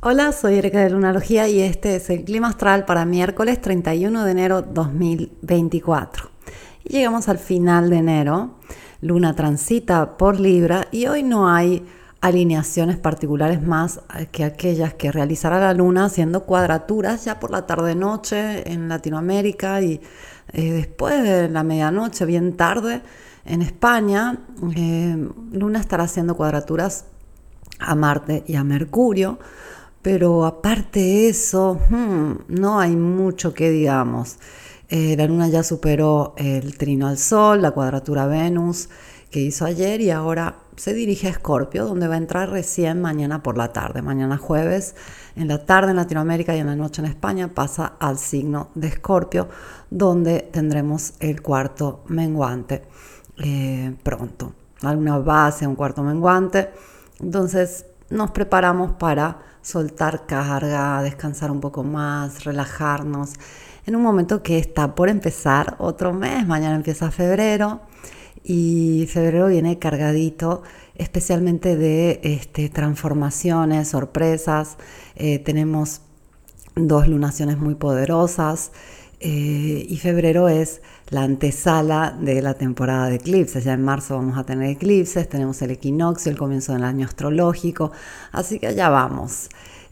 Hola, 0.00 0.30
soy 0.30 0.54
Erika 0.54 0.78
de 0.78 0.90
Lunalogía 0.90 1.48
y 1.48 1.60
este 1.60 1.96
es 1.96 2.08
el 2.08 2.22
clima 2.22 2.50
astral 2.50 2.84
para 2.84 3.04
miércoles 3.04 3.60
31 3.60 4.24
de 4.24 4.30
enero 4.30 4.62
2024. 4.62 6.30
Y 6.84 6.90
llegamos 6.90 7.28
al 7.28 7.38
final 7.38 7.90
de 7.90 7.96
enero. 7.96 8.50
Luna 9.00 9.34
transita 9.34 10.16
por 10.16 10.38
Libra 10.38 10.86
y 10.92 11.08
hoy 11.08 11.24
no 11.24 11.52
hay 11.52 11.84
alineaciones 12.20 12.96
particulares 12.96 13.60
más 13.60 14.00
que 14.30 14.44
aquellas 14.44 14.94
que 14.94 15.10
realizará 15.10 15.58
la 15.58 15.74
Luna 15.74 16.04
haciendo 16.04 16.44
cuadraturas 16.44 17.24
ya 17.24 17.40
por 17.40 17.50
la 17.50 17.66
tarde-noche 17.66 18.72
en 18.72 18.88
Latinoamérica 18.88 19.82
y 19.82 20.00
eh, 20.52 20.70
después 20.74 21.24
de 21.24 21.48
la 21.48 21.64
medianoche, 21.64 22.24
bien 22.24 22.56
tarde, 22.56 23.02
en 23.44 23.62
España. 23.62 24.38
Eh, 24.76 25.28
Luna 25.50 25.80
estará 25.80 26.04
haciendo 26.04 26.36
cuadraturas 26.36 27.06
a 27.80 27.96
Marte 27.96 28.44
y 28.46 28.54
a 28.54 28.62
Mercurio 28.62 29.40
pero 30.08 30.46
aparte 30.46 31.00
de 31.00 31.28
eso, 31.28 31.78
hmm, 31.90 32.44
no 32.48 32.80
hay 32.80 32.96
mucho 32.96 33.52
que 33.52 33.68
digamos. 33.68 34.38
Eh, 34.88 35.14
la 35.18 35.26
luna 35.26 35.48
ya 35.48 35.62
superó 35.62 36.32
el 36.38 36.78
trino 36.78 37.08
al 37.08 37.18
Sol, 37.18 37.60
la 37.60 37.72
cuadratura 37.72 38.26
Venus 38.26 38.88
que 39.30 39.40
hizo 39.40 39.66
ayer 39.66 40.00
y 40.00 40.10
ahora 40.10 40.60
se 40.76 40.94
dirige 40.94 41.26
a 41.26 41.30
Escorpio, 41.32 41.84
donde 41.84 42.08
va 42.08 42.14
a 42.14 42.16
entrar 42.16 42.48
recién 42.48 43.02
mañana 43.02 43.42
por 43.42 43.58
la 43.58 43.74
tarde. 43.74 44.00
Mañana 44.00 44.38
jueves, 44.38 44.94
en 45.36 45.46
la 45.46 45.66
tarde 45.66 45.90
en 45.90 45.96
Latinoamérica 45.96 46.56
y 46.56 46.60
en 46.60 46.68
la 46.68 46.76
noche 46.76 47.02
en 47.02 47.08
España, 47.08 47.48
pasa 47.48 47.92
al 48.00 48.16
signo 48.16 48.70
de 48.74 48.88
Escorpio, 48.88 49.50
donde 49.90 50.48
tendremos 50.50 51.12
el 51.20 51.42
cuarto 51.42 52.02
menguante 52.06 52.84
eh, 53.44 53.94
pronto. 54.02 54.54
Alguna 54.80 55.18
base, 55.18 55.66
un 55.66 55.76
cuarto 55.76 56.02
menguante. 56.02 56.70
Entonces 57.20 57.84
nos 58.08 58.30
preparamos 58.30 58.92
para 58.92 59.57
soltar 59.68 60.24
carga, 60.24 61.02
descansar 61.02 61.50
un 61.50 61.60
poco 61.60 61.84
más, 61.84 62.44
relajarnos. 62.44 63.34
En 63.84 63.96
un 63.96 64.02
momento 64.02 64.42
que 64.42 64.56
está 64.58 64.94
por 64.94 65.10
empezar 65.10 65.76
otro 65.78 66.14
mes, 66.14 66.46
mañana 66.46 66.74
empieza 66.74 67.10
febrero 67.10 67.82
y 68.42 69.06
febrero 69.12 69.48
viene 69.48 69.78
cargadito 69.78 70.62
especialmente 70.94 71.76
de 71.76 72.18
este, 72.22 72.70
transformaciones, 72.70 73.88
sorpresas. 73.88 74.78
Eh, 75.16 75.38
tenemos 75.38 76.00
dos 76.74 77.06
lunaciones 77.06 77.58
muy 77.58 77.74
poderosas 77.74 78.72
eh, 79.20 79.84
y 79.86 79.98
febrero 79.98 80.48
es 80.48 80.80
la 81.10 81.22
antesala 81.22 82.16
de 82.20 82.42
la 82.42 82.54
temporada 82.54 83.08
de 83.08 83.16
eclipses. 83.16 83.64
Ya 83.64 83.74
en 83.74 83.82
marzo 83.82 84.16
vamos 84.16 84.38
a 84.38 84.44
tener 84.44 84.70
eclipses, 84.70 85.28
tenemos 85.28 85.60
el 85.62 85.70
equinoccio, 85.70 86.30
el 86.30 86.38
comienzo 86.38 86.72
del 86.72 86.84
año 86.84 87.06
astrológico, 87.06 87.92
así 88.32 88.58
que 88.58 88.68
allá 88.68 88.88
vamos. 88.88 89.48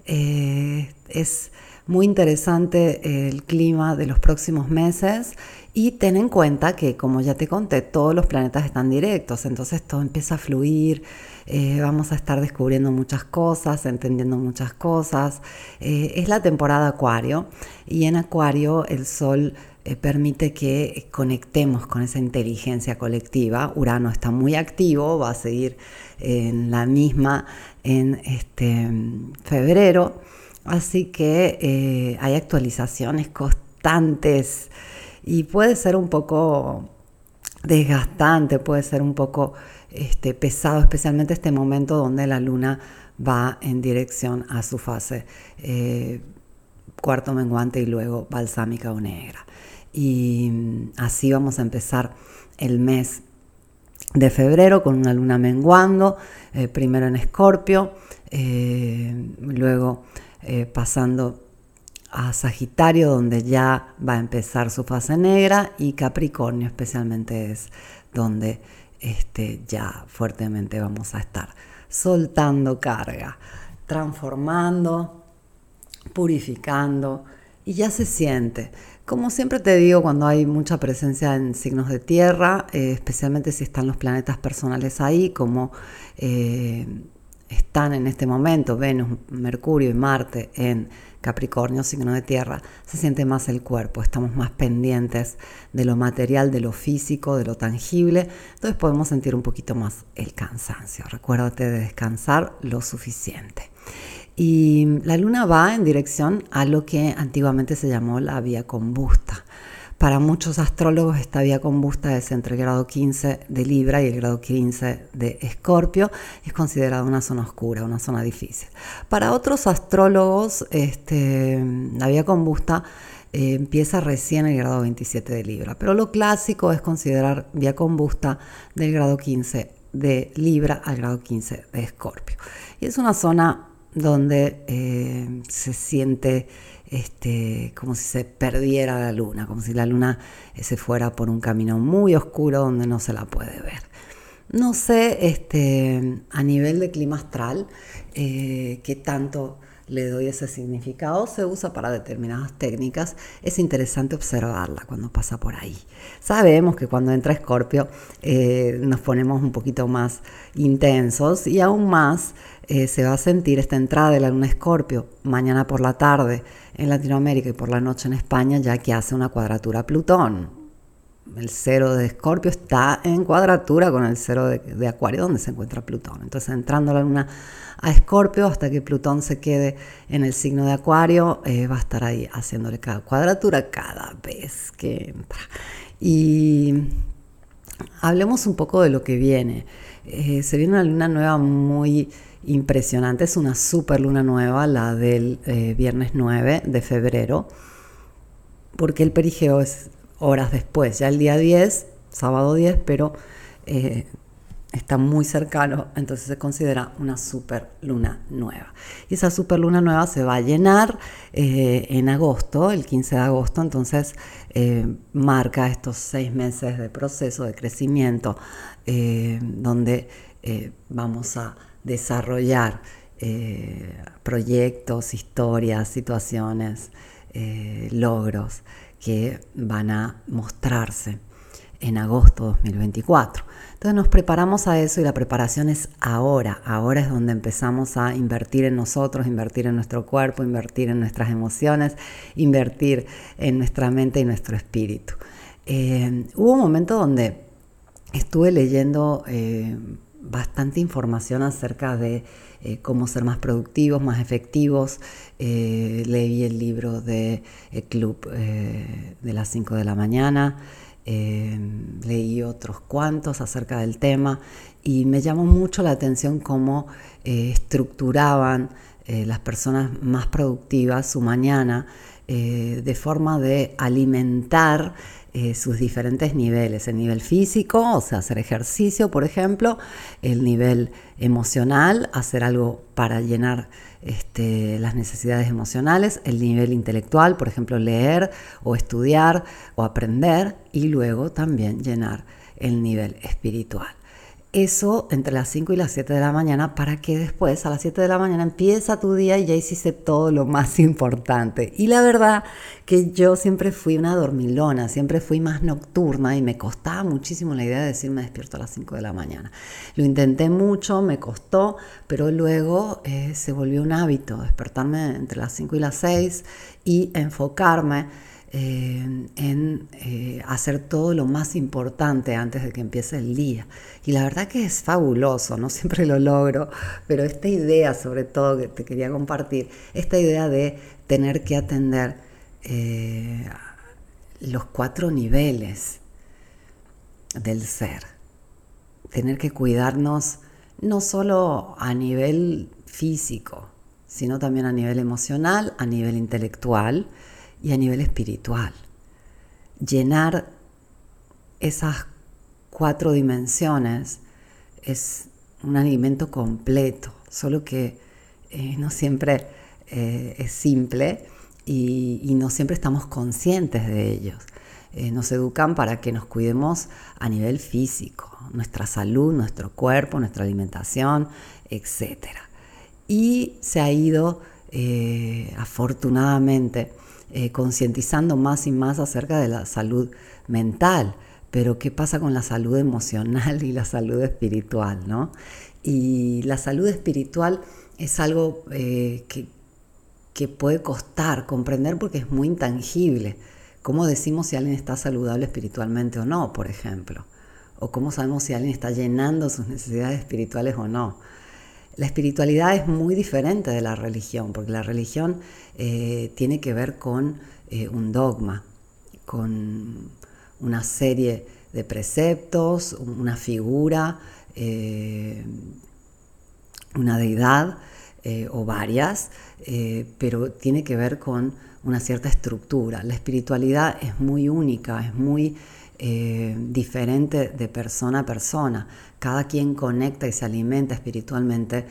Eh, 0.07 0.93
es 1.09 1.51
muy 1.87 2.05
interesante 2.05 3.29
el 3.29 3.45
clima 3.45 3.97
de 3.97 4.07
los 4.07 4.19
próximos 4.19 4.69
meses 4.69 5.35
y 5.73 5.93
ten 5.93 6.17
en 6.17 6.29
cuenta 6.29 6.75
que, 6.75 6.97
como 6.97 7.21
ya 7.21 7.35
te 7.35 7.47
conté, 7.47 7.83
todos 7.83 8.15
los 8.15 8.27
planetas 8.27 8.65
están 8.65 8.89
directos, 8.89 9.45
entonces 9.45 9.83
todo 9.83 10.01
empieza 10.01 10.37
a 10.37 10.39
fluir, 10.39 11.03
eh, 11.45 11.81
vamos 11.81 12.13
a 12.13 12.15
estar 12.15 12.41
descubriendo 12.41 12.91
muchas 12.91 13.25
cosas, 13.25 13.85
entendiendo 13.87 14.37
muchas 14.37 14.73
cosas. 14.73 15.43
Eh, 15.81 16.15
es 16.17 16.29
la 16.29 16.41
temporada 16.41 16.89
Acuario 16.89 17.47
y 17.87 18.07
en 18.07 18.17
Acuario 18.17 18.87
el 18.87 19.07
Sol 19.07 19.55
permite 19.95 20.53
que 20.53 21.09
conectemos 21.13 21.87
con 21.87 22.03
esa 22.03 22.19
inteligencia 22.19 22.99
colectiva. 22.99 23.73
Urano 23.77 24.11
está 24.11 24.33
muy 24.33 24.57
activo, 24.57 25.19
va 25.19 25.31
a 25.31 25.35
seguir 25.35 25.77
en 26.19 26.73
la 26.73 26.87
misma 26.87 27.47
en 27.85 28.21
este 28.25 28.91
febrero, 29.45 30.21
así 30.65 31.07
que 31.07 32.19
hay 32.21 32.35
actualizaciones 32.35 33.29
constantes 33.29 34.71
y 35.23 35.45
puede 35.45 35.77
ser 35.77 35.95
un 35.95 36.09
poco 36.09 36.89
desgastante, 37.67 38.59
puede 38.59 38.83
ser 38.83 39.03
un 39.03 39.15
poco 39.15 39.55
este, 39.91 40.35
pesado, 40.35 40.81
especialmente 40.81 41.35
este 41.35 41.53
momento 41.53 41.97
donde 41.97 42.27
la 42.27 42.41
luna 42.41 42.79
va 43.27 43.59
en 43.61 43.83
dirección 43.83 44.47
a 44.49 44.63
su 44.63 44.79
fase 44.79 45.27
eh, 45.59 46.21
cuarto 47.01 47.33
menguante 47.33 47.81
y 47.81 47.87
luego 47.87 48.27
balsámica 48.31 48.93
o 48.93 49.01
negra. 49.01 49.45
Y 49.97 50.93
así 50.99 51.33
vamos 51.33 51.59
a 51.59 51.63
empezar 51.63 52.15
el 52.59 52.79
mes 52.79 53.23
de 54.15 54.29
febrero 54.29 54.83
con 54.83 54.97
una 54.97 55.15
luna 55.15 55.39
menguando, 55.39 56.19
eh, 56.53 56.69
primero 56.69 57.07
en 57.07 57.17
Escorpio, 57.17 57.93
eh, 58.31 59.33
luego 59.41 60.05
pasando 60.73 61.43
a 62.13 62.33
Sagitario, 62.33 63.11
donde 63.11 63.43
ya 63.43 63.95
va 64.07 64.13
a 64.13 64.19
empezar 64.19 64.71
su 64.71 64.85
fase 64.85 65.17
negra, 65.17 65.73
y 65.77 65.95
Capricornio 65.95 66.69
especialmente 66.69 67.51
es 67.51 67.69
donde 68.15 68.61
este, 69.01 69.63
ya 69.67 70.05
fuertemente 70.07 70.81
vamos 70.81 71.15
a 71.15 71.19
estar 71.19 71.49
soltando 71.89 72.79
carga, 72.81 73.39
transformando, 73.87 75.25
purificando, 76.13 77.25
y 77.67 77.75
ya 77.75 77.91
se 77.91 78.07
siente. 78.07 78.71
Como 79.05 79.29
siempre 79.29 79.61
te 79.61 79.77
digo, 79.77 80.01
cuando 80.01 80.27
hay 80.27 80.47
mucha 80.47 80.79
presencia 80.79 81.35
en 81.35 81.55
signos 81.55 81.89
de 81.89 81.99
tierra, 81.99 82.67
eh, 82.73 82.93
especialmente 82.93 83.53
si 83.53 83.65
están 83.65 83.89
los 83.89 83.97
planetas 83.97 84.39
personales 84.39 85.01
ahí, 85.01 85.31
como 85.31 85.73
eh, 86.17 86.87
están 87.49 87.93
en 87.93 88.07
este 88.07 88.25
momento 88.27 88.77
Venus, 88.77 89.19
Mercurio 89.31 89.91
y 89.91 89.95
Marte 89.95 90.51
en 90.55 90.89
Capricornio, 91.21 91.83
signo 91.83 92.13
de 92.13 92.23
tierra, 92.23 92.63
se 92.87 92.99
siente 92.99 93.25
más 93.25 93.49
el 93.49 93.63
cuerpo, 93.63 94.01
estamos 94.01 94.37
más 94.37 94.53
pendientes 94.53 95.37
de 95.73 95.85
lo 95.85 95.97
material, 95.97 96.53
de 96.53 96.61
lo 96.61 96.71
físico, 96.71 97.37
de 97.37 97.45
lo 97.45 97.57
tangible, 97.57 98.29
entonces 98.55 98.79
podemos 98.79 99.09
sentir 99.09 99.35
un 99.35 99.43
poquito 99.43 99.75
más 99.75 100.05
el 100.15 100.35
cansancio. 100.35 101.05
Recuérdate 101.09 101.69
de 101.69 101.81
descansar 101.81 102.57
lo 102.63 102.81
suficiente. 102.81 103.71
Y 104.37 105.01
la 105.05 105.17
luna 105.17 105.47
va 105.47 105.75
en 105.75 105.85
dirección 105.85 106.45
a 106.51 106.67
lo 106.67 106.85
que 106.85 107.15
antiguamente 107.17 107.75
se 107.75 107.89
llamó 107.89 108.21
la 108.21 108.41
vía 108.43 108.67
combusta. 108.67 109.45
Para 109.99 110.19
muchos 110.19 110.59
astrólogos 110.59 111.17
esta 111.17 111.41
vía 111.41 111.59
combusta 111.59 112.15
es 112.19 112.31
entre 112.31 112.55
el 112.55 112.61
grado 112.61 112.87
15 112.87 113.41
de 113.49 113.65
Libra 113.65 114.03
y 114.03 114.09
el 114.09 114.17
grado 114.17 114.43
15 114.43 115.09
de 115.15 115.39
Escorpio. 115.41 116.11
Es 116.45 116.53
considerada 116.53 117.03
una 117.03 117.23
zona 117.23 117.43
oscura, 117.43 117.83
una 117.83 117.99
zona 117.99 118.23
difícil. 118.23 118.69
Para 119.09 119.33
otros 119.33 119.67
astrólogos 119.67 120.67
este, 120.71 121.65
la 121.95 122.09
vía 122.09 122.25
combusta 122.25 122.85
eh, 123.33 123.55
empieza 123.55 124.01
recién 124.01 124.45
el 124.45 124.59
grado 124.59 124.83
27 124.83 125.33
de 125.33 125.45
Libra, 125.45 125.79
pero 125.79 125.95
lo 125.95 126.11
clásico 126.11 126.73
es 126.73 126.83
considerar 126.83 127.49
vía 127.55 127.75
combusta 127.75 128.39
del 128.75 128.93
grado 128.93 129.17
15 129.17 129.73
de 129.95 130.31
Libra 130.35 130.83
al 130.85 130.97
grado 130.97 131.21
15 131.21 131.65
de 131.73 131.83
Escorpio. 131.83 132.37
Y 132.81 132.87
es 132.87 132.99
una 132.99 133.15
zona 133.15 133.69
donde 133.97 134.63
eh, 134.69 135.43
se 135.49 135.73
siente 135.73 136.47
este, 136.89 137.73
como 137.75 137.95
si 137.95 138.05
se 138.05 138.25
perdiera 138.25 139.01
la 139.01 139.11
luna, 139.11 139.47
como 139.47 139.63
si 139.63 139.73
la 139.73 139.87
luna 139.87 140.19
eh, 140.55 140.63
se 140.63 140.77
fuera 140.77 141.17
por 141.17 141.31
un 141.31 141.41
camino 141.41 141.79
muy 141.79 142.15
oscuro 142.15 142.61
donde 142.61 142.87
no 142.87 143.01
se 143.01 143.15
la 143.15 143.25
puede 143.25 143.59
ver. 143.63 143.83
No 144.53 144.75
sé 144.75 145.27
este, 145.27 146.21
a 146.31 146.43
nivel 146.43 146.79
de 146.79 146.91
clima 146.91 147.17
astral 147.17 147.67
eh, 148.15 148.81
qué 148.85 148.97
tanto 148.97 149.59
le 149.89 150.09
doy 150.09 150.27
ese 150.27 150.49
significado, 150.49 151.27
se 151.27 151.45
usa 151.45 151.73
para 151.73 151.91
determinadas 151.91 152.53
técnicas, 152.53 153.17
es 153.43 153.59
interesante 153.59 154.17
observarla 154.17 154.83
cuando 154.87 155.13
pasa 155.13 155.39
por 155.39 155.55
ahí. 155.55 155.77
Sabemos 156.21 156.77
que 156.77 156.87
cuando 156.87 157.13
entra 157.13 157.33
Escorpio 157.33 157.89
eh, 158.23 158.79
nos 158.81 159.01
ponemos 159.01 159.43
un 159.43 159.53
poquito 159.53 159.87
más 159.87 160.23
intensos 160.55 161.47
y 161.47 161.61
aún 161.61 161.89
más 161.89 162.35
eh, 162.69 162.89
se 162.89 163.05
va 163.05 163.13
a 163.13 163.19
sentir 163.19 163.59
esta 163.59 163.77
entrada 163.77 164.11
de 164.11 164.21
la 164.21 164.31
luna 164.31 164.47
Escorpio 164.47 165.07
mañana 165.23 165.67
por 165.67 165.81
la 165.81 165.97
tarde 165.99 166.43
en 166.75 166.89
Latinoamérica 166.89 167.51
y 167.51 167.53
por 167.53 167.69
la 167.69 167.81
noche 167.81 168.09
en 168.09 168.15
España, 168.15 168.59
ya 168.59 168.79
que 168.79 168.93
hace 168.93 169.15
una 169.15 169.29
cuadratura 169.29 169.87
Plutón. 169.87 170.56
El 171.35 171.49
cero 171.49 171.95
de 171.95 172.07
Escorpio 172.07 172.51
está 172.51 173.01
en 173.03 173.25
cuadratura 173.25 173.91
con 173.91 174.05
el 174.05 174.17
cero 174.17 174.47
de, 174.47 174.89
Acuario, 174.89 175.23
donde 175.23 175.39
se 175.39 175.51
encuentra 175.51 175.85
Plutón. 175.85 176.23
Entonces, 176.23 176.51
entrando 176.51 176.95
la 176.95 177.01
luna 177.01 177.27
a 177.79 177.91
Escorpio, 177.91 178.47
hasta 178.47 178.71
que 178.71 178.81
Plutón 178.81 179.23
se 179.23 179.41
quede 179.41 179.77
en 180.09 180.25
el 180.25 180.33
signo 180.33 180.65
de 180.65 180.73
Acuario, 180.73 181.43
eh, 181.45 181.67
va 181.67 181.77
a 181.77 181.81
estar 181.81 182.05
ahí 182.05 182.29
haciéndole 182.33 182.79
cada 182.79 183.01
cuadratura 183.01 183.71
cada 183.71 184.17
vez 184.23 184.73
que 184.73 185.15
entra. 185.15 185.41
Y 186.01 186.85
hablemos 188.01 188.47
un 188.47 188.55
poco 188.55 188.81
de 188.81 188.91
lo 188.91 189.03
que 189.03 189.17
viene. 189.17 189.67
Eh, 190.05 190.43
se 190.43 190.57
viene 190.57 190.75
una 190.75 190.85
luna 190.85 191.09
nueva 191.09 191.39
muy 191.39 192.09
impresionante. 192.45 193.25
Es 193.25 193.37
una 193.37 193.55
super 193.55 194.01
luna 194.01 194.23
nueva, 194.23 194.67
la 194.67 194.95
del 194.95 195.41
eh, 195.47 195.75
viernes 195.77 196.13
9 196.15 196.63
de 196.65 196.81
febrero, 196.81 197.49
porque 198.77 199.03
el 199.03 199.13
perigeo 199.13 199.61
es 199.61 199.91
horas 200.19 200.53
después, 200.53 200.99
ya 200.99 201.09
el 201.09 201.19
día 201.19 201.37
10, 201.37 201.87
sábado 202.11 202.55
10, 202.55 202.79
pero 202.85 203.13
eh, 203.67 204.07
está 204.73 204.99
muy 204.99 205.25
cercano, 205.25 205.89
entonces 205.97 206.27
se 206.27 206.39
considera 206.39 206.93
una 206.99 207.17
super 207.17 207.71
luna 207.83 208.25
nueva. 208.31 208.73
Y 209.09 209.15
esa 209.15 209.31
super 209.31 209.59
luna 209.59 209.81
nueva 209.81 210.07
se 210.07 210.23
va 210.23 210.37
a 210.37 210.41
llenar 210.41 210.99
eh, 211.33 211.87
en 211.91 212.09
agosto, 212.09 212.71
el 212.71 212.85
15 212.85 213.17
de 213.17 213.21
agosto, 213.21 213.63
entonces 213.63 214.15
eh, 214.51 214.87
marca 215.13 215.69
estos 215.69 215.97
seis 215.97 216.33
meses 216.33 216.79
de 216.79 216.89
proceso 216.89 217.45
de 217.45 217.55
crecimiento 217.55 218.37
donde 218.87 220.09
vamos 220.89 221.37
a 221.37 221.57
desarrollar 221.83 222.83
proyectos, 224.23 225.13
historias, 225.13 225.89
situaciones, 225.89 226.93
logros 227.91 228.63
que 229.07 229.39
van 229.55 229.93
a 229.93 230.21
mostrarse 230.27 231.21
en 231.79 231.97
agosto 231.97 232.59
2024. 232.65 233.45
Entonces 233.75 233.95
nos 233.95 234.09
preparamos 234.09 234.67
a 234.67 234.81
eso 234.81 235.01
y 235.01 235.05
la 235.05 235.15
preparación 235.15 235.69
es 235.69 235.91
ahora. 236.01 236.61
Ahora 236.65 237.03
es 237.03 237.09
donde 237.09 237.31
empezamos 237.31 237.97
a 237.97 238.17
invertir 238.17 238.65
en 238.65 238.75
nosotros, 238.75 239.29
invertir 239.29 239.69
en 239.69 239.77
nuestro 239.77 240.07
cuerpo, 240.07 240.43
invertir 240.43 240.89
en 240.89 240.99
nuestras 240.99 241.31
emociones, 241.31 241.95
invertir 242.35 243.07
en 243.39 243.59
nuestra 243.59 243.93
mente 243.93 244.19
y 244.19 244.25
nuestro 244.25 244.57
espíritu. 244.57 245.15
Eh, 245.67 246.25
hubo 246.35 246.55
un 246.55 246.59
momento 246.59 246.99
donde 246.99 247.45
estuve 248.13 248.51
leyendo 248.51 249.23
eh, 249.29 249.79
bastante 250.31 250.81
información 250.81 251.43
acerca 251.43 251.97
de 251.97 252.25
eh, 252.63 252.79
cómo 252.83 253.07
ser 253.07 253.25
más 253.25 253.39
productivos, 253.39 254.03
más 254.03 254.21
efectivos. 254.21 255.01
leí 255.39 256.45
el 256.45 256.59
libro 256.59 257.01
de 257.01 257.43
el 257.73 257.85
Club 257.85 258.29
de 258.31 259.33
las 259.33 259.49
5 259.49 259.75
de 259.75 259.85
la 259.85 259.95
mañana. 259.95 260.57
Leí 261.05 262.43
otros 262.43 262.81
cuantos 262.81 263.41
acerca 263.41 263.79
del 263.79 263.99
tema 263.99 264.41
y 264.87 265.05
me 265.05 265.21
llamó 265.21 265.45
mucho 265.45 265.83
la 265.83 265.91
atención 265.91 266.39
cómo 266.39 266.87
eh, 267.25 267.51
estructuraban 267.51 268.71
eh, 269.05 269.27
las 269.27 269.41
personas 269.41 269.91
más 270.01 270.29
productivas 270.29 271.11
su 271.11 271.21
mañana 271.21 271.87
eh, 272.29 272.83
de 272.85 272.95
forma 272.95 273.41
de 273.41 273.75
alimentar 273.79 274.95
sus 275.55 275.79
diferentes 275.79 276.35
niveles, 276.35 276.89
el 276.89 276.97
nivel 276.97 277.21
físico, 277.21 277.97
o 277.97 278.01
sea, 278.01 278.19
hacer 278.19 278.39
ejercicio, 278.39 279.11
por 279.11 279.25
ejemplo, 279.25 279.79
el 280.23 280.43
nivel 280.43 280.91
emocional, 281.19 282.09
hacer 282.13 282.43
algo 282.43 282.83
para 282.95 283.21
llenar 283.21 283.69
este, 284.01 284.79
las 284.79 284.95
necesidades 284.95 285.49
emocionales, 285.49 286.21
el 286.25 286.41
nivel 286.41 286.73
intelectual, 286.73 287.37
por 287.37 287.49
ejemplo, 287.49 287.79
leer 287.79 288.31
o 288.63 288.77
estudiar 288.77 289.45
o 289.75 289.85
aprender, 289.85 290.57
y 290.73 290.89
luego 290.89 291.33
también 291.33 291.83
llenar 291.83 292.25
el 292.57 292.83
nivel 292.83 293.17
espiritual. 293.23 293.89
Eso 294.57 295.07
entre 295.11 295.35
las 295.35 295.51
5 295.51 295.75
y 295.75 295.77
las 295.77 295.93
7 295.93 296.15
de 296.15 296.21
la 296.21 296.33
mañana 296.33 296.75
para 296.75 296.97
que 296.97 297.19
después 297.19 297.67
a 297.67 297.69
las 297.69 297.83
7 297.83 298.01
de 298.01 298.09
la 298.09 298.19
mañana 298.19 298.43
empieza 298.43 298.99
tu 298.99 299.13
día 299.13 299.37
y 299.37 299.45
ya 299.45 299.55
hiciste 299.55 299.93
todo 299.93 300.31
lo 300.33 300.47
más 300.47 300.79
importante. 300.79 301.75
Y 301.77 301.89
la 301.89 302.01
verdad 302.01 302.43
que 302.87 303.11
yo 303.11 303.37
siempre 303.37 303.71
fui 303.71 303.99
una 303.99 304.17
dormilona, 304.17 304.89
siempre 304.89 305.21
fui 305.21 305.41
más 305.41 305.63
nocturna 305.63 306.39
y 306.39 306.41
me 306.41 306.57
costaba 306.57 307.05
muchísimo 307.05 307.55
la 307.55 307.65
idea 307.65 307.81
de 307.81 307.89
decirme 307.89 308.23
despierto 308.23 308.57
a 308.57 308.61
las 308.61 308.71
5 308.71 308.95
de 308.95 309.03
la 309.03 309.13
mañana. 309.13 309.53
Lo 309.95 310.07
intenté 310.07 310.49
mucho, 310.49 311.03
me 311.03 311.19
costó, 311.19 311.77
pero 312.07 312.31
luego 312.31 313.03
eh, 313.05 313.35
se 313.35 313.53
volvió 313.53 313.83
un 313.83 313.93
hábito 313.93 314.39
despertarme 314.39 315.17
entre 315.17 315.39
las 315.39 315.53
5 315.53 315.77
y 315.77 315.81
las 315.81 315.97
6 315.97 316.45
y 316.83 317.11
enfocarme 317.13 318.07
eh, 318.59 319.29
en 319.37 319.87
eh, 319.93 320.43
hacer 320.47 320.79
todo 320.79 321.13
lo 321.13 321.27
más 321.27 321.57
importante 321.57 322.35
antes 322.37 322.63
de 322.63 322.73
que 322.73 322.81
empiece 322.81 323.19
el 323.19 323.35
día. 323.35 323.67
Y 324.07 324.13
la 324.13 324.23
verdad 324.23 324.49
que 324.49 324.65
es 324.65 324.83
fabuloso, 324.83 325.59
no 325.59 325.69
siempre 325.69 326.07
lo 326.07 326.19
logro, 326.19 326.71
pero 327.07 327.23
esta 327.23 327.49
idea 327.49 327.93
sobre 327.93 328.25
todo 328.25 328.57
que 328.57 328.69
te 328.69 328.87
quería 328.87 329.11
compartir, 329.11 329.69
esta 329.93 330.19
idea 330.19 330.49
de 330.49 330.79
tener 331.07 331.45
que 331.45 331.57
atender 331.57 332.17
eh, 332.63 333.47
los 334.41 334.65
cuatro 334.65 335.11
niveles 335.11 336.01
del 337.35 337.61
ser, 337.61 338.05
tener 339.11 339.37
que 339.37 339.51
cuidarnos 339.51 340.39
no 340.81 341.03
solo 341.03 341.75
a 341.79 341.93
nivel 341.93 342.71
físico, 342.87 343.69
sino 344.07 344.39
también 344.39 344.65
a 344.65 344.73
nivel 344.73 344.99
emocional, 344.99 345.75
a 345.77 345.85
nivel 345.85 346.17
intelectual, 346.17 347.07
y 347.63 347.73
a 347.73 347.77
nivel 347.77 348.01
espiritual. 348.01 348.73
Llenar 349.79 350.51
esas 351.61 352.07
cuatro 352.71 353.13
dimensiones 353.13 354.21
es 354.83 355.29
un 355.63 355.77
alimento 355.77 356.31
completo, 356.31 357.13
solo 357.29 357.65
que 357.65 357.99
eh, 358.51 358.77
no 358.79 358.91
siempre 358.91 359.47
eh, 359.89 360.37
es 360.39 360.53
simple 360.53 361.27
y, 361.65 362.35
no 362.35 362.51
siempre 362.51 362.75
estamos 362.75 363.07
conscientes 363.07 363.87
de 363.87 364.13
ellos. 364.13 364.43
Eh, 364.93 365.11
nos 365.11 365.33
educan 365.33 365.75
para 365.75 366.01
que 366.01 366.13
nos 366.13 366.27
cuidemos 366.27 366.89
a 367.19 367.29
nivel 367.29 367.59
físico, 367.59 368.31
nuestra 368.53 368.87
salud, 368.87 369.33
nuestro 369.33 369.71
cuerpo, 369.71 370.21
nuestra 370.21 370.45
alimentación, 370.45 371.29
etc. 371.69 372.29
Y 373.09 373.55
se 373.61 373.81
ha 373.81 373.91
ido, 373.91 374.41
afortunadamente, 375.57 376.93
eh, 377.31 377.51
concientizando 377.53 378.37
más 378.37 378.67
y 378.67 378.73
más 378.73 378.99
acerca 378.99 379.41
de 379.41 379.49
la 379.49 379.67
salud 379.67 380.11
mental, 380.47 381.17
pero 381.51 381.79
¿qué 381.79 381.91
pasa 381.91 382.21
con 382.21 382.35
la 382.35 382.43
salud 382.43 382.77
emocional 382.77 383.63
y 383.63 383.73
la 383.73 383.85
salud 383.85 384.23
espiritual? 384.23 385.09
¿no? 385.09 385.33
Y 385.83 386.43
la 386.43 386.57
salud 386.57 386.87
espiritual 386.87 387.61
es 387.99 388.21
algo 388.21 388.65
eh, 388.71 389.25
que, 389.29 389.49
que 390.35 390.49
puede 390.49 390.83
costar 390.83 391.47
comprender 391.47 391.99
porque 391.99 392.19
es 392.19 392.31
muy 392.31 392.47
intangible. 392.47 393.37
¿Cómo 393.83 394.07
decimos 394.07 394.49
si 394.49 394.57
alguien 394.57 394.75
está 394.75 394.97
saludable 394.97 395.47
espiritualmente 395.47 396.19
o 396.19 396.25
no, 396.25 396.53
por 396.53 396.69
ejemplo? 396.69 397.25
¿O 397.79 397.91
cómo 397.91 398.11
sabemos 398.11 398.43
si 398.43 398.53
alguien 398.53 398.73
está 398.73 398.91
llenando 398.91 399.49
sus 399.49 399.69
necesidades 399.69 400.19
espirituales 400.19 400.77
o 400.77 400.89
no? 400.89 401.19
La 401.97 402.05
espiritualidad 402.05 402.77
es 402.77 402.87
muy 402.87 403.15
diferente 403.15 403.71
de 403.71 403.81
la 403.81 403.95
religión, 403.95 404.53
porque 404.53 404.71
la 404.71 404.83
religión 404.83 405.41
eh, 405.79 406.31
tiene 406.35 406.61
que 406.61 406.75
ver 406.75 406.99
con 406.99 407.39
eh, 407.71 407.89
un 407.89 408.13
dogma, 408.13 408.65
con 409.25 410.11
una 410.61 410.83
serie 410.83 411.47
de 411.73 411.85
preceptos, 411.85 412.93
una 412.93 413.37
figura, 413.37 414.21
eh, 414.55 415.43
una 416.95 417.19
deidad 417.19 417.79
o 418.51 418.65
varias, 418.65 419.31
pero 420.19 420.51
tiene 420.51 420.83
que 420.83 420.97
ver 420.97 421.21
con 421.21 421.55
una 421.87 422.01
cierta 422.01 422.29
estructura. 422.29 423.03
La 423.03 423.15
espiritualidad 423.15 423.97
es 424.03 424.21
muy 424.21 424.49
única, 424.49 425.01
es 425.05 425.15
muy 425.15 425.57
diferente 425.99 427.49
de 427.49 427.69
persona 427.69 428.19
a 428.19 428.27
persona. 428.27 428.87
Cada 429.19 429.45
quien 429.45 429.75
conecta 429.75 430.27
y 430.27 430.33
se 430.33 430.45
alimenta 430.45 430.95
espiritualmente 430.95 431.87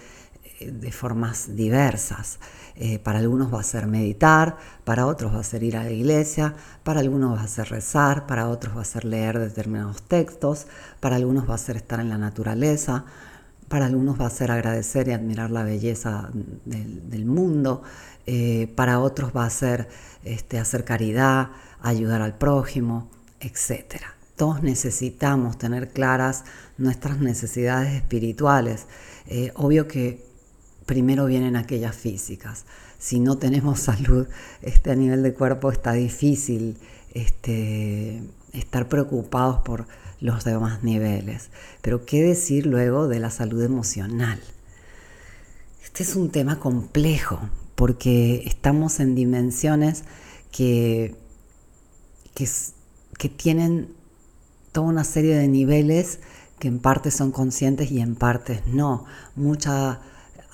de 0.59 0.91
formas 0.91 1.55
diversas. 1.55 2.39
Eh, 2.77 2.99
para 2.99 3.19
algunos 3.19 3.53
va 3.53 3.61
a 3.61 3.63
ser 3.63 3.87
meditar, 3.87 4.57
para 4.83 5.05
otros 5.05 5.33
va 5.33 5.39
a 5.39 5.43
ser 5.43 5.63
ir 5.63 5.77
a 5.77 5.83
la 5.83 5.91
iglesia, 5.91 6.55
para 6.83 6.99
algunos 6.99 7.37
va 7.37 7.43
a 7.43 7.47
ser 7.47 7.69
rezar, 7.69 8.25
para 8.25 8.49
otros 8.49 8.75
va 8.75 8.81
a 8.81 8.85
ser 8.85 9.05
leer 9.05 9.39
determinados 9.39 10.01
textos, 10.03 10.67
para 10.99 11.15
algunos 11.15 11.49
va 11.49 11.55
a 11.55 11.57
ser 11.57 11.77
estar 11.77 11.99
en 11.99 12.09
la 12.09 12.17
naturaleza, 12.17 13.05
para 13.69 13.85
algunos 13.85 14.19
va 14.19 14.27
a 14.27 14.29
ser 14.29 14.51
agradecer 14.51 15.07
y 15.07 15.11
admirar 15.13 15.51
la 15.51 15.63
belleza 15.63 16.29
del, 16.65 17.25
mundo, 17.25 17.81
eh, 18.27 18.71
para 18.75 18.99
otros 18.99 19.31
va 19.35 19.45
a 19.45 19.49
ser 19.49 19.87
este, 20.23 20.57
hacer 20.57 20.83
caridad, 20.83 21.49
ayudar 21.81 22.21
al 22.21 22.37
prójimo, 22.37 23.09
etc. 23.39 24.01
Todos 24.35 24.63
necesitamos 24.63 25.57
tener 25.57 25.89
claras 25.89 26.43
nuestras 26.77 27.19
necesidades 27.19 27.93
espirituales. 27.93 28.87
Eh, 29.27 29.51
obvio 29.55 29.87
que 29.87 30.25
primero 30.85 31.25
vienen 31.25 31.55
aquellas 31.55 31.95
físicas. 31.95 32.65
Si 32.97 33.19
no 33.19 33.37
tenemos 33.37 33.79
salud 33.81 34.27
este, 34.61 34.91
a 34.91 34.95
nivel 34.95 35.21
de 35.21 35.33
cuerpo, 35.33 35.71
está 35.71 35.93
difícil 35.93 36.77
este, 37.13 38.23
estar 38.53 38.89
preocupados 38.89 39.61
por 39.61 39.87
los 40.19 40.43
demás 40.43 40.83
niveles. 40.83 41.51
Pero 41.83 42.05
¿qué 42.05 42.23
decir 42.23 42.65
luego 42.65 43.07
de 43.07 43.19
la 43.19 43.29
salud 43.29 43.61
emocional? 43.61 44.41
Este 45.83 46.01
es 46.01 46.15
un 46.15 46.31
tema 46.31 46.59
complejo 46.59 47.49
porque 47.75 48.43
estamos 48.45 48.99
en 48.99 49.15
dimensiones 49.15 50.03
que, 50.51 51.15
que, 52.33 53.29
tienen 53.29 53.93
toda 54.71 54.87
una 54.87 55.03
serie 55.03 55.35
de 55.35 55.47
niveles 55.47 56.19
que 56.59 56.69
en 56.69 56.79
parte 56.79 57.11
son 57.11 57.31
conscientes 57.31 57.91
y 57.91 57.99
en 57.99 58.15
partes 58.15 58.65
no. 58.65 59.05
Mucha 59.35 59.99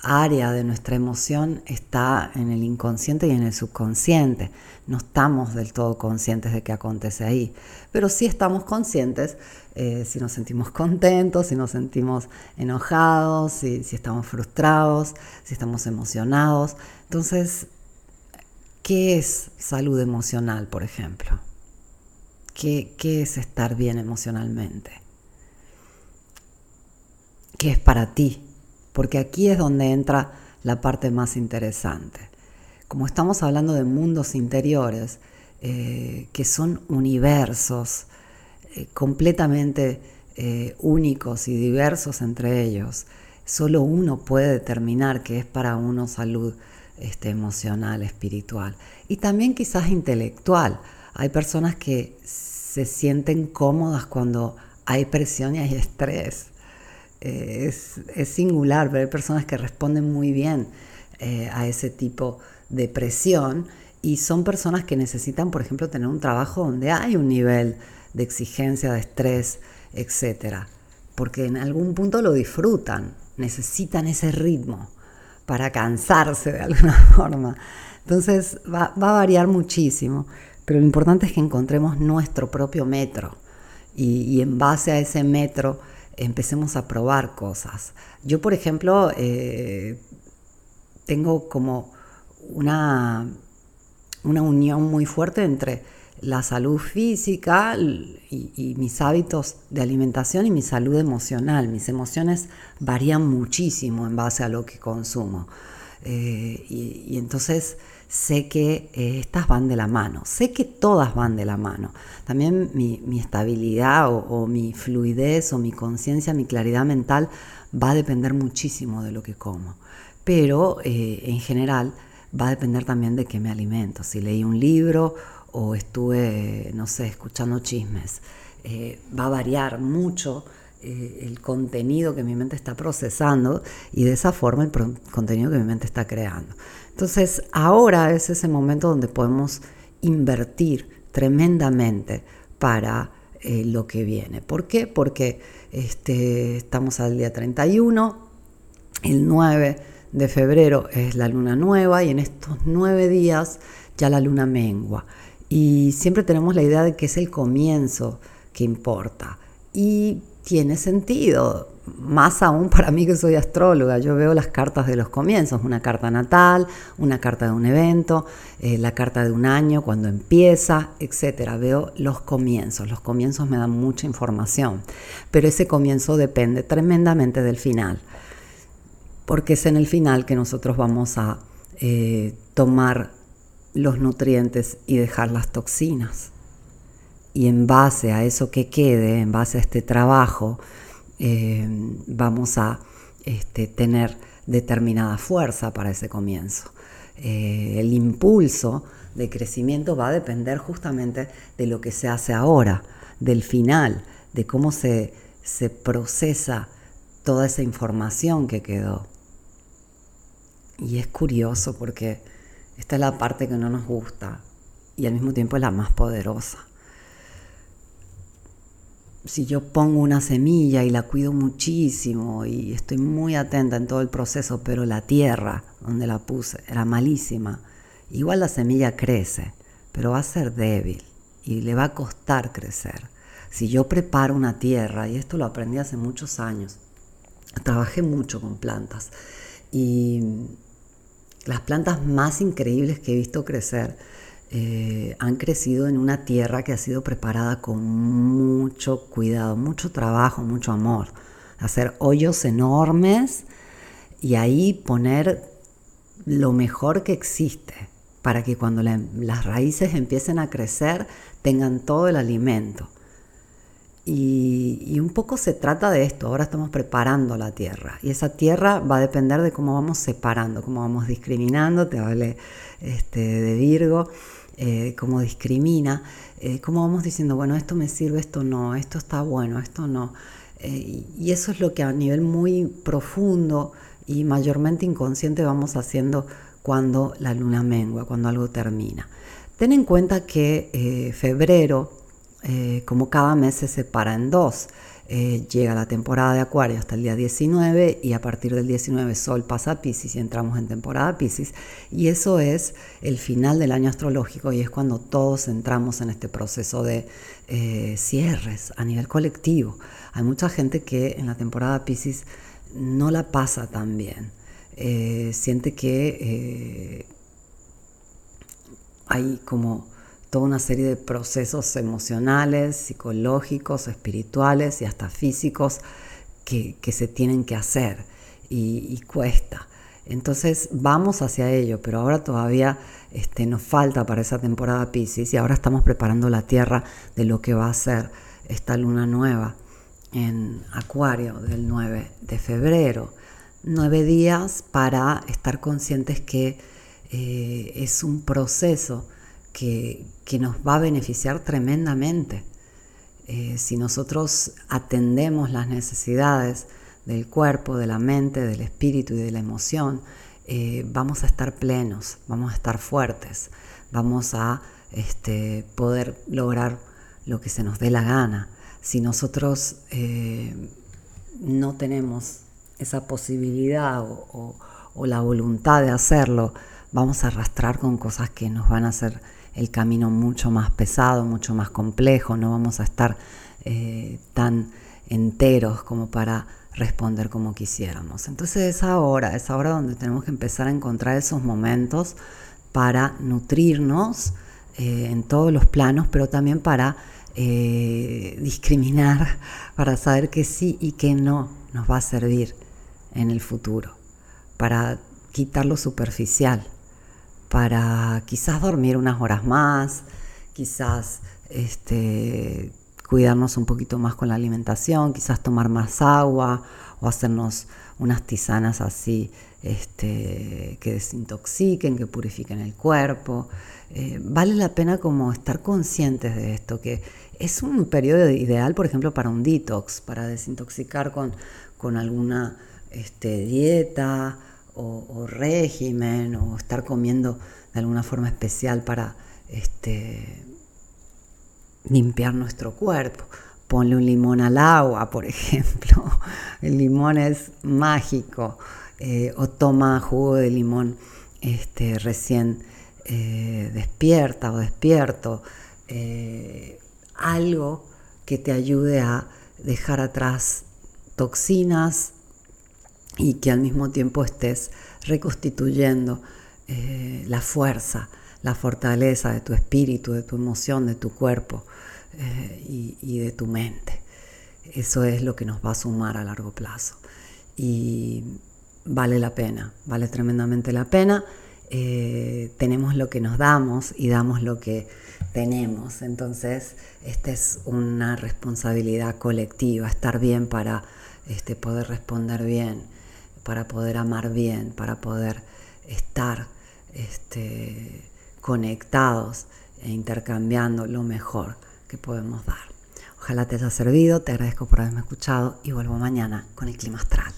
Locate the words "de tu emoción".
470.12-470.86